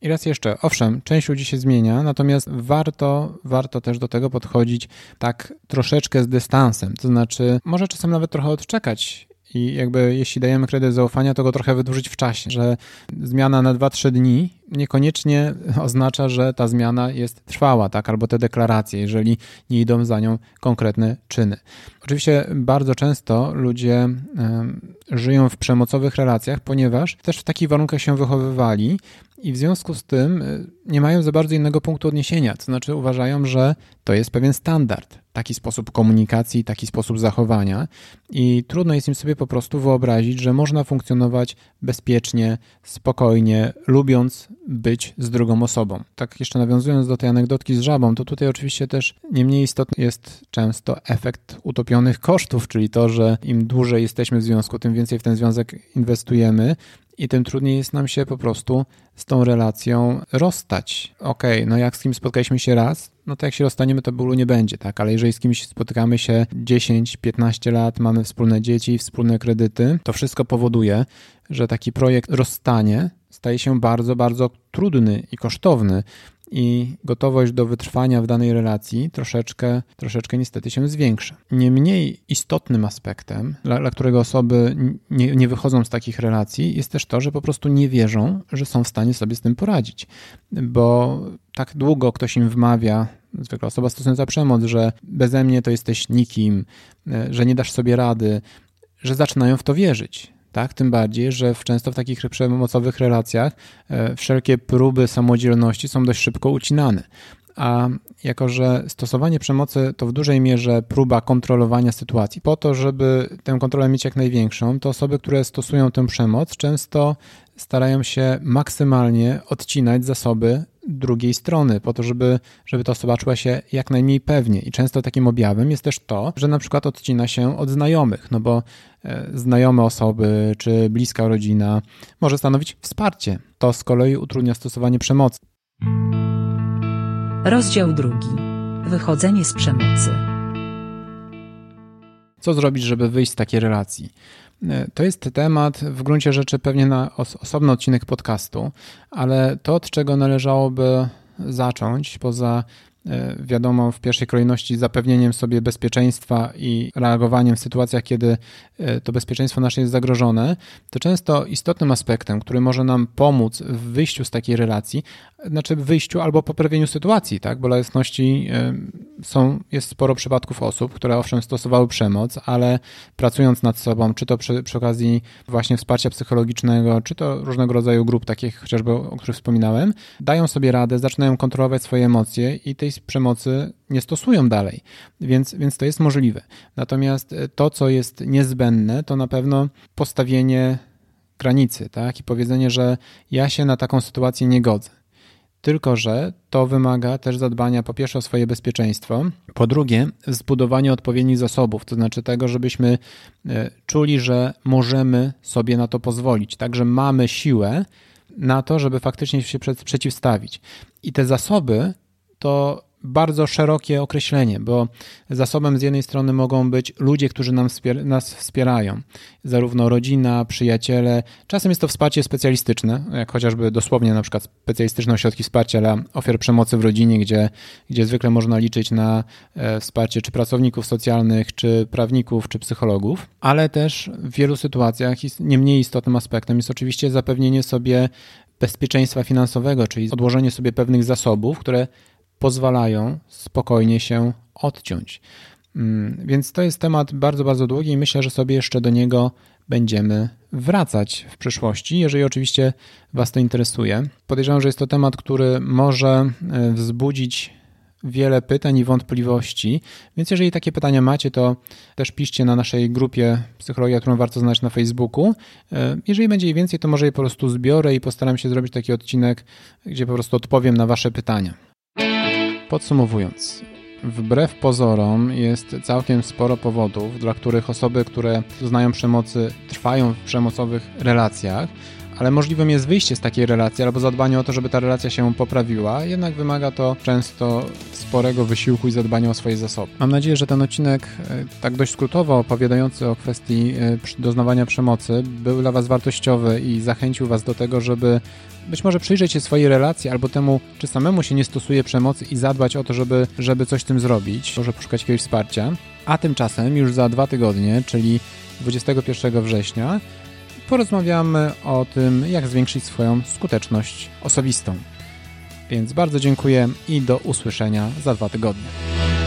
I 0.00 0.08
raz 0.08 0.26
jeszcze, 0.26 0.58
owszem, 0.62 1.02
część 1.04 1.28
ludzi 1.28 1.44
się 1.44 1.56
zmienia, 1.56 2.02
natomiast 2.02 2.48
warto, 2.50 3.38
warto 3.44 3.80
też 3.80 3.98
do 3.98 4.08
tego 4.08 4.30
podchodzić 4.30 4.88
tak 5.18 5.54
troszeczkę 5.66 6.22
z 6.22 6.28
dystansem. 6.28 6.94
To 6.94 7.08
znaczy, 7.08 7.60
może 7.64 7.88
czasem 7.88 8.10
nawet 8.10 8.30
trochę 8.30 8.48
odczekać 8.48 9.27
i 9.54 9.74
jakby 9.74 10.14
jeśli 10.14 10.40
dajemy 10.40 10.66
kredyt 10.66 10.94
zaufania, 10.94 11.34
to 11.34 11.42
go 11.42 11.52
trochę 11.52 11.74
wydłużyć 11.74 12.08
w 12.08 12.16
czasie, 12.16 12.50
że 12.50 12.76
zmiana 13.22 13.62
na 13.62 13.74
2-3 13.74 14.10
dni 14.10 14.50
niekoniecznie 14.72 15.54
oznacza, 15.86 16.28
że 16.28 16.54
ta 16.54 16.68
zmiana 16.68 17.10
jest 17.10 17.44
trwała, 17.44 17.88
tak, 17.88 18.08
albo 18.08 18.26
te 18.26 18.38
deklaracje, 18.38 19.00
jeżeli 19.00 19.38
nie 19.70 19.80
idą 19.80 20.04
za 20.04 20.20
nią 20.20 20.38
konkretne 20.60 21.16
czyny. 21.28 21.56
Oczywiście 22.02 22.46
bardzo 22.54 22.94
często 22.94 23.52
ludzie 23.54 24.08
żyją 25.10 25.48
w 25.48 25.56
przemocowych 25.56 26.16
relacjach, 26.16 26.60
ponieważ 26.60 27.16
też 27.16 27.38
w 27.38 27.44
takich 27.44 27.68
warunkach 27.68 28.02
się 28.02 28.16
wychowywali 28.16 28.98
i 29.42 29.52
w 29.52 29.56
związku 29.56 29.94
z 29.94 30.04
tym 30.04 30.42
y, 30.42 30.70
nie 30.86 31.00
mają 31.00 31.22
za 31.22 31.32
bardzo 31.32 31.54
innego 31.54 31.80
punktu 31.80 32.08
odniesienia, 32.08 32.56
to 32.56 32.64
znaczy 32.64 32.94
uważają, 32.94 33.44
że 33.46 33.74
to 34.04 34.14
jest 34.14 34.30
pewien 34.30 34.52
standard, 34.52 35.18
taki 35.32 35.54
sposób 35.54 35.90
komunikacji, 35.90 36.64
taki 36.64 36.86
sposób 36.86 37.18
zachowania. 37.18 37.88
I 38.30 38.64
trudno 38.68 38.94
jest 38.94 39.08
im 39.08 39.14
sobie 39.14 39.36
po 39.36 39.46
prostu 39.46 39.80
wyobrazić, 39.80 40.40
że 40.40 40.52
można 40.52 40.84
funkcjonować 40.84 41.56
bezpiecznie, 41.82 42.58
spokojnie, 42.82 43.72
lubiąc 43.86 44.48
być 44.68 45.14
z 45.18 45.30
drugą 45.30 45.62
osobą. 45.62 46.02
Tak 46.14 46.40
jeszcze 46.40 46.58
nawiązując 46.58 47.08
do 47.08 47.16
tej 47.16 47.28
anegdotki 47.28 47.74
z 47.74 47.80
żabą, 47.80 48.14
to 48.14 48.24
tutaj 48.24 48.48
oczywiście 48.48 48.86
też 48.86 49.14
nie 49.32 49.44
mniej 49.44 49.62
istotny 49.62 50.04
jest 50.04 50.44
często 50.50 51.04
efekt 51.04 51.56
utopionych 51.62 52.20
kosztów, 52.20 52.68
czyli 52.68 52.90
to, 52.90 53.08
że 53.08 53.38
im 53.42 53.66
dłużej 53.66 54.02
jesteśmy 54.02 54.38
w 54.38 54.42
związku, 54.42 54.78
tym 54.78 54.94
więcej 54.94 55.18
w 55.18 55.22
ten 55.22 55.36
związek 55.36 55.96
inwestujemy 55.96 56.76
i 57.18 57.28
tym 57.28 57.44
trudniej 57.44 57.76
jest 57.76 57.92
nam 57.92 58.08
się 58.08 58.26
po 58.26 58.38
prostu 58.38 58.84
z 59.16 59.24
tą 59.24 59.44
relacją 59.44 60.20
rozstać. 60.32 61.14
Okej, 61.20 61.56
okay, 61.56 61.66
no 61.66 61.76
jak 61.76 61.96
z 61.96 62.02
kimś 62.02 62.16
spotkaliśmy 62.16 62.58
się 62.58 62.74
raz, 62.74 63.10
no 63.26 63.36
to 63.36 63.46
jak 63.46 63.54
się 63.54 63.64
rozstaniemy, 63.64 64.02
to 64.02 64.12
bólu 64.12 64.34
nie 64.34 64.46
będzie, 64.46 64.78
tak? 64.78 65.00
Ale 65.00 65.12
jeżeli 65.12 65.32
z 65.32 65.40
kimś 65.40 65.66
spotykamy 65.66 66.18
się 66.18 66.46
10-15 66.64 67.72
lat, 67.72 67.98
mamy 67.98 68.24
wspólne 68.24 68.60
dzieci, 68.60 68.98
wspólne 68.98 69.38
kredyty, 69.38 69.98
to 70.02 70.12
wszystko 70.12 70.44
powoduje, 70.44 71.04
że 71.50 71.68
taki 71.68 71.92
projekt 71.92 72.30
rozstanie 72.30 73.10
staje 73.30 73.58
się 73.58 73.80
bardzo, 73.80 74.16
bardzo 74.16 74.50
trudny 74.70 75.22
i 75.32 75.36
kosztowny 75.36 76.02
i 76.50 76.96
gotowość 77.04 77.52
do 77.52 77.66
wytrwania 77.66 78.22
w 78.22 78.26
danej 78.26 78.52
relacji 78.52 79.10
troszeczkę, 79.10 79.82
troszeczkę 79.96 80.38
niestety 80.38 80.70
się 80.70 80.88
zwiększa. 80.88 81.36
Nie 81.50 81.70
mniej 81.70 82.20
istotnym 82.28 82.84
aspektem, 82.84 83.54
dla, 83.64 83.78
dla 83.78 83.90
którego 83.90 84.20
osoby 84.20 84.76
nie, 85.10 85.36
nie 85.36 85.48
wychodzą 85.48 85.84
z 85.84 85.88
takich 85.88 86.18
relacji, 86.18 86.76
jest 86.76 86.92
też 86.92 87.06
to, 87.06 87.20
że 87.20 87.32
po 87.32 87.42
prostu 87.42 87.68
nie 87.68 87.88
wierzą, 87.88 88.40
że 88.52 88.66
są 88.66 88.84
w 88.84 88.88
stanie 88.88 89.14
sobie 89.14 89.36
z 89.36 89.40
tym 89.40 89.56
poradzić. 89.56 90.06
Bo 90.52 91.20
tak 91.54 91.72
długo 91.74 92.12
ktoś 92.12 92.36
im 92.36 92.48
wmawia, 92.48 93.06
zwykle 93.40 93.66
osoba 93.66 93.90
stosująca 93.90 94.26
przemoc, 94.26 94.64
że 94.64 94.92
beze 95.02 95.44
mnie 95.44 95.62
to 95.62 95.70
jesteś 95.70 96.08
nikim, 96.08 96.64
że 97.30 97.46
nie 97.46 97.54
dasz 97.54 97.72
sobie 97.72 97.96
rady, 97.96 98.40
że 99.02 99.14
zaczynają 99.14 99.56
w 99.56 99.62
to 99.62 99.74
wierzyć 99.74 100.37
tak? 100.52 100.74
Tym 100.74 100.90
bardziej, 100.90 101.32
że 101.32 101.54
często 101.64 101.92
w 101.92 101.94
takich 101.94 102.20
przemocowych 102.30 102.98
relacjach 102.98 103.52
e, 103.90 104.16
wszelkie 104.16 104.58
próby 104.58 105.08
samodzielności 105.08 105.88
są 105.88 106.04
dość 106.04 106.20
szybko 106.20 106.50
ucinane. 106.50 107.02
A 107.56 107.88
jako, 108.24 108.48
że 108.48 108.84
stosowanie 108.88 109.38
przemocy 109.38 109.94
to 109.96 110.06
w 110.06 110.12
dużej 110.12 110.40
mierze 110.40 110.82
próba 110.82 111.20
kontrolowania 111.20 111.92
sytuacji, 111.92 112.40
po 112.40 112.56
to, 112.56 112.74
żeby 112.74 113.36
tę 113.42 113.58
kontrolę 113.60 113.88
mieć 113.88 114.04
jak 114.04 114.16
największą, 114.16 114.80
to 114.80 114.88
osoby, 114.88 115.18
które 115.18 115.44
stosują 115.44 115.90
tę 115.90 116.06
przemoc, 116.06 116.56
często 116.56 117.16
starają 117.56 118.02
się 118.02 118.38
maksymalnie 118.42 119.40
odcinać 119.48 120.04
zasoby 120.04 120.64
drugiej 120.88 121.34
strony, 121.34 121.80
po 121.80 121.92
to, 121.92 122.02
żeby, 122.02 122.40
żeby 122.66 122.84
ta 122.84 122.92
osoba 122.92 123.16
czuła 123.16 123.36
się 123.36 123.62
jak 123.72 123.90
najmniej 123.90 124.20
pewnie. 124.20 124.60
I 124.60 124.70
często 124.70 125.02
takim 125.02 125.26
objawem 125.26 125.70
jest 125.70 125.84
też 125.84 125.98
to, 125.98 126.32
że 126.36 126.48
na 126.48 126.58
przykład 126.58 126.86
odcina 126.86 127.28
się 127.28 127.58
od 127.58 127.70
znajomych, 127.70 128.30
no 128.30 128.40
bo 128.40 128.62
znajome 129.34 129.82
osoby 129.82 130.54
czy 130.58 130.90
bliska 130.90 131.28
rodzina 131.28 131.82
może 132.20 132.38
stanowić 132.38 132.76
wsparcie. 132.80 133.38
To 133.58 133.72
z 133.72 133.84
kolei 133.84 134.16
utrudnia 134.16 134.54
stosowanie 134.54 134.98
przemocy. 134.98 135.38
Rozdział 137.44 137.92
drugi. 137.92 138.28
Wychodzenie 138.86 139.44
z 139.44 139.54
przemocy. 139.54 140.10
Co 142.40 142.54
zrobić, 142.54 142.84
żeby 142.84 143.08
wyjść 143.08 143.32
z 143.32 143.34
takiej 143.34 143.60
relacji? 143.60 144.12
E, 144.62 144.90
to 144.94 145.02
jest 145.02 145.30
temat 145.34 145.78
w 145.78 146.02
gruncie 146.02 146.32
rzeczy 146.32 146.58
pewnie 146.58 146.86
na 146.86 147.10
osobny 147.16 147.72
odcinek 147.72 148.04
podcastu, 148.04 148.70
ale 149.10 149.56
to, 149.62 149.74
od 149.74 149.90
czego 149.90 150.16
należałoby 150.16 151.08
zacząć, 151.38 152.18
poza 152.18 152.64
E, 152.64 152.87
wiadomo, 153.40 153.92
w 153.92 154.00
pierwszej 154.00 154.26
kolejności 154.26 154.76
zapewnieniem 154.76 155.32
sobie 155.32 155.62
bezpieczeństwa 155.62 156.52
i 156.56 156.92
reagowaniem 156.96 157.56
w 157.56 157.60
sytuacjach, 157.60 158.02
kiedy 158.02 158.36
e, 158.78 159.00
to 159.00 159.12
bezpieczeństwo 159.12 159.60
nasze 159.60 159.80
jest 159.80 159.92
zagrożone, 159.92 160.56
to 160.90 160.98
często 160.98 161.44
istotnym 161.44 161.90
aspektem, 161.90 162.40
który 162.40 162.60
może 162.60 162.84
nam 162.84 163.06
pomóc 163.06 163.62
w 163.62 163.80
wyjściu 163.80 164.24
z 164.24 164.30
takiej 164.30 164.56
relacji, 164.56 165.02
znaczy 165.46 165.76
wyjściu 165.76 166.20
albo 166.20 166.42
poprawieniu 166.42 166.86
sytuacji, 166.86 167.40
tak? 167.40 167.60
Bo 167.60 167.68
dla 167.68 167.76
jasności 167.76 168.48
e, 168.50 168.74
są, 169.22 169.60
jest 169.72 169.88
sporo 169.88 170.14
przypadków 170.14 170.62
osób, 170.62 170.94
które 170.94 171.18
owszem 171.18 171.42
stosowały 171.42 171.88
przemoc, 171.88 172.38
ale 172.46 172.78
pracując 173.16 173.62
nad 173.62 173.78
sobą, 173.78 174.14
czy 174.14 174.26
to 174.26 174.38
przy, 174.38 174.62
przy 174.62 174.78
okazji 174.78 175.22
właśnie 175.48 175.76
wsparcia 175.76 176.10
psychologicznego, 176.10 177.00
czy 177.00 177.14
to 177.14 177.44
różnego 177.44 177.72
rodzaju 177.72 178.04
grup, 178.04 178.24
takich 178.24 178.58
chociażby, 178.58 178.92
o 178.92 179.16
których 179.16 179.36
wspominałem, 179.36 179.94
dają 180.20 180.46
sobie 180.46 180.72
radę, 180.72 180.98
zaczynają 180.98 181.36
kontrolować 181.36 181.82
swoje 181.82 182.04
emocje 182.04 182.56
i 182.56 182.74
tej 182.74 182.87
przemocy 183.00 183.72
nie 183.90 184.00
stosują 184.00 184.48
dalej, 184.48 184.80
więc, 185.20 185.54
więc 185.54 185.76
to 185.76 185.84
jest 185.84 186.00
możliwe. 186.00 186.42
Natomiast 186.76 187.34
to, 187.54 187.70
co 187.70 187.88
jest 187.88 188.20
niezbędne, 188.26 189.02
to 189.02 189.16
na 189.16 189.28
pewno 189.28 189.68
postawienie 189.94 190.78
granicy, 191.38 191.88
tak? 191.88 192.20
I 192.20 192.22
powiedzenie, 192.22 192.70
że 192.70 192.96
ja 193.30 193.48
się 193.48 193.64
na 193.64 193.76
taką 193.76 194.00
sytuację 194.00 194.46
nie 194.46 194.62
godzę. 194.62 194.90
Tylko, 195.60 195.96
że 195.96 196.32
to 196.50 196.66
wymaga 196.66 197.18
też 197.18 197.36
zadbania 197.36 197.82
po 197.82 197.94
pierwsze 197.94 198.18
o 198.18 198.22
swoje 198.22 198.46
bezpieczeństwo, 198.46 199.24
po 199.54 199.66
drugie 199.66 200.06
zbudowanie 200.26 200.92
odpowiednich 200.92 201.38
zasobów, 201.38 201.84
to 201.84 201.94
znaczy 201.94 202.22
tego, 202.22 202.48
żebyśmy 202.48 202.98
e, 203.48 203.70
czuli, 203.86 204.20
że 204.20 204.54
możemy 204.64 205.32
sobie 205.42 205.76
na 205.76 205.88
to 205.88 206.00
pozwolić, 206.00 206.56
tak, 206.56 206.76
że 206.76 206.84
mamy 206.84 207.28
siłę 207.28 207.84
na 208.36 208.62
to, 208.62 208.78
żeby 208.78 209.00
faktycznie 209.00 209.42
się 209.42 209.58
przeciwstawić. 209.84 210.60
I 211.02 211.12
te 211.12 211.24
zasoby 211.24 211.94
to 212.38 212.88
bardzo 213.02 213.46
szerokie 213.46 214.02
określenie, 214.02 214.60
bo 214.60 214.88
zasobem 215.30 215.78
z 215.78 215.82
jednej 215.82 216.02
strony 216.02 216.32
mogą 216.32 216.70
być 216.70 216.92
ludzie, 216.98 217.28
którzy 217.28 217.52
nam 217.52 217.68
wspier 217.68 218.06
nas 218.06 218.34
wspierają, 218.34 219.00
zarówno 219.44 219.88
rodzina, 219.88 220.44
przyjaciele. 220.44 221.22
Czasem 221.46 221.70
jest 221.70 221.80
to 221.80 221.88
wsparcie 221.88 222.22
specjalistyczne, 222.22 223.04
jak 223.12 223.32
chociażby 223.32 223.70
dosłownie 223.70 224.14
na 224.14 224.22
przykład 224.22 224.42
specjalistyczne 224.42 225.14
ośrodki 225.14 225.42
wsparcia 225.42 225.80
dla 225.80 225.96
ofiar 226.14 226.38
przemocy 226.38 226.76
w 226.76 226.84
rodzinie, 226.84 227.18
gdzie, 227.18 227.50
gdzie 227.90 228.06
zwykle 228.06 228.30
można 228.30 228.58
liczyć 228.58 228.90
na 228.90 229.24
e, 229.54 229.80
wsparcie 229.80 230.22
czy 230.22 230.30
pracowników 230.30 230.86
socjalnych, 230.86 231.54
czy 231.54 231.86
prawników, 231.90 232.48
czy 232.48 232.58
psychologów, 232.58 233.26
ale 233.40 233.68
też 233.68 234.10
w 234.18 234.34
wielu 234.34 234.56
sytuacjach 234.56 235.18
nie 235.40 235.58
mniej 235.58 235.80
istotnym 235.80 236.16
aspektem 236.16 236.56
jest 236.56 236.70
oczywiście 236.70 237.10
zapewnienie 237.10 237.62
sobie 237.62 238.08
bezpieczeństwa 238.60 239.24
finansowego, 239.24 239.86
czyli 239.86 240.10
odłożenie 240.10 240.50
sobie 240.50 240.72
pewnych 240.72 241.04
zasobów, 241.04 241.58
które 241.58 241.86
pozwalają 242.38 243.18
spokojnie 243.28 244.00
się 244.00 244.32
odciąć. 244.54 245.20
Mm, 245.76 246.22
więc 246.26 246.52
to 246.52 246.62
jest 246.62 246.80
temat 246.80 247.14
bardzo, 247.14 247.44
bardzo 247.44 247.66
długi 247.66 247.90
i 247.90 247.96
myślę, 247.96 248.22
że 248.22 248.30
sobie 248.30 248.54
jeszcze 248.54 248.80
do 248.80 248.90
niego 248.90 249.30
będziemy 249.68 250.28
wracać 250.52 251.26
w 251.30 251.36
przyszłości, 251.36 251.98
jeżeli 251.98 252.24
oczywiście 252.24 252.72
Was 253.14 253.32
to 253.32 253.40
interesuje. 253.40 254.02
Podejrzewam, 254.26 254.60
że 254.60 254.68
jest 254.68 254.78
to 254.78 254.86
temat, 254.86 255.16
który 255.16 255.60
może 255.60 256.30
e, 256.52 256.72
wzbudzić 256.72 257.58
wiele 258.04 258.42
pytań 258.42 258.78
i 258.78 258.84
wątpliwości, 258.84 259.80
więc 260.16 260.30
jeżeli 260.30 260.50
takie 260.50 260.72
pytania 260.72 261.02
macie, 261.02 261.30
to 261.30 261.56
też 261.94 262.10
piszcie 262.10 262.44
na 262.44 262.56
naszej 262.56 262.90
grupie 262.90 263.42
Psychologia, 263.58 264.00
którą 264.00 264.16
warto 264.16 264.40
znać 264.40 264.62
na 264.62 264.70
Facebooku. 264.70 265.34
E, 265.72 265.96
jeżeli 266.08 266.28
będzie 266.28 266.46
jej 266.46 266.54
więcej, 266.54 266.78
to 266.78 266.88
może 266.88 267.06
je 267.06 267.12
po 267.12 267.22
prostu 267.22 267.48
zbiorę 267.48 267.94
i 267.94 268.00
postaram 268.00 268.38
się 268.38 268.48
zrobić 268.48 268.72
taki 268.72 268.92
odcinek, 268.92 269.44
gdzie 269.86 270.06
po 270.06 270.14
prostu 270.14 270.36
odpowiem 270.36 270.76
na 270.76 270.86
Wasze 270.86 271.10
pytania. 271.10 271.67
Podsumowując, 272.68 273.62
wbrew 274.04 274.54
pozorom 274.54 275.32
jest 275.32 275.76
całkiem 275.82 276.22
sporo 276.22 276.56
powodów, 276.56 277.18
dla 277.18 277.34
których 277.34 277.70
osoby, 277.70 278.04
które 278.04 278.42
doznają 278.60 278.92
przemocy, 278.92 279.50
trwają 279.68 280.12
w 280.12 280.18
przemocowych 280.18 280.90
relacjach, 280.98 281.68
ale 282.18 282.30
możliwym 282.30 282.70
jest 282.70 282.86
wyjście 282.86 283.16
z 283.16 283.20
takiej 283.20 283.46
relacji 283.46 283.84
albo 283.84 284.00
zadbanie 284.00 284.38
o 284.40 284.44
to, 284.44 284.52
żeby 284.52 284.68
ta 284.68 284.80
relacja 284.80 285.10
się 285.10 285.34
poprawiła, 285.34 286.04
jednak 286.04 286.34
wymaga 286.34 286.70
to 286.70 286.96
często 287.02 287.66
sporego 287.92 288.44
wysiłku 288.44 288.88
i 288.88 288.90
zadbania 288.90 289.30
o 289.30 289.34
swoje 289.34 289.56
zasoby. 289.56 289.92
Mam 289.98 290.10
nadzieję, 290.10 290.36
że 290.36 290.46
ten 290.46 290.62
odcinek, 290.62 291.08
e, 291.30 291.44
tak 291.60 291.76
dość 291.76 291.92
skrótowo 291.92 292.38
opowiadający 292.38 293.08
o 293.08 293.16
kwestii 293.16 293.74
e, 293.80 293.98
doznawania 294.18 294.66
przemocy, 294.66 295.22
był 295.26 295.60
dla 295.60 295.72
Was 295.72 295.86
wartościowy 295.86 296.60
i 296.60 296.80
zachęcił 296.80 297.26
Was 297.26 297.42
do 297.42 297.54
tego, 297.54 297.80
żeby 297.80 298.20
być 298.68 298.84
może 298.84 299.00
przyjrzeć 299.00 299.32
się 299.32 299.40
swojej 299.40 299.68
relacji 299.68 300.10
albo 300.10 300.28
temu, 300.28 300.60
czy 300.78 300.86
samemu 300.86 301.22
się 301.22 301.34
nie 301.34 301.44
stosuje 301.44 301.84
przemocy 301.84 302.24
i 302.30 302.36
zadbać 302.36 302.76
o 302.76 302.84
to, 302.84 302.94
żeby, 302.94 303.26
żeby 303.38 303.66
coś 303.66 303.82
z 303.82 303.84
tym 303.84 304.00
zrobić, 304.00 304.56
może 304.56 304.72
poszukać 304.72 305.02
jakiegoś 305.02 305.20
wsparcia. 305.20 305.72
A 306.06 306.18
tymczasem 306.18 306.76
już 306.76 306.92
za 306.92 307.08
dwa 307.08 307.26
tygodnie, 307.26 307.82
czyli 307.86 308.20
21 308.60 309.42
września, 309.42 310.00
porozmawiamy 310.68 311.52
o 311.64 311.86
tym, 311.94 312.24
jak 312.28 312.48
zwiększyć 312.48 312.84
swoją 312.84 313.20
skuteczność 313.26 314.08
osobistą. 314.22 314.76
Więc 315.70 315.92
bardzo 315.92 316.20
dziękuję 316.20 316.68
i 316.88 317.00
do 317.00 317.16
usłyszenia 317.16 317.90
za 318.04 318.14
dwa 318.14 318.28
tygodnie. 318.28 319.17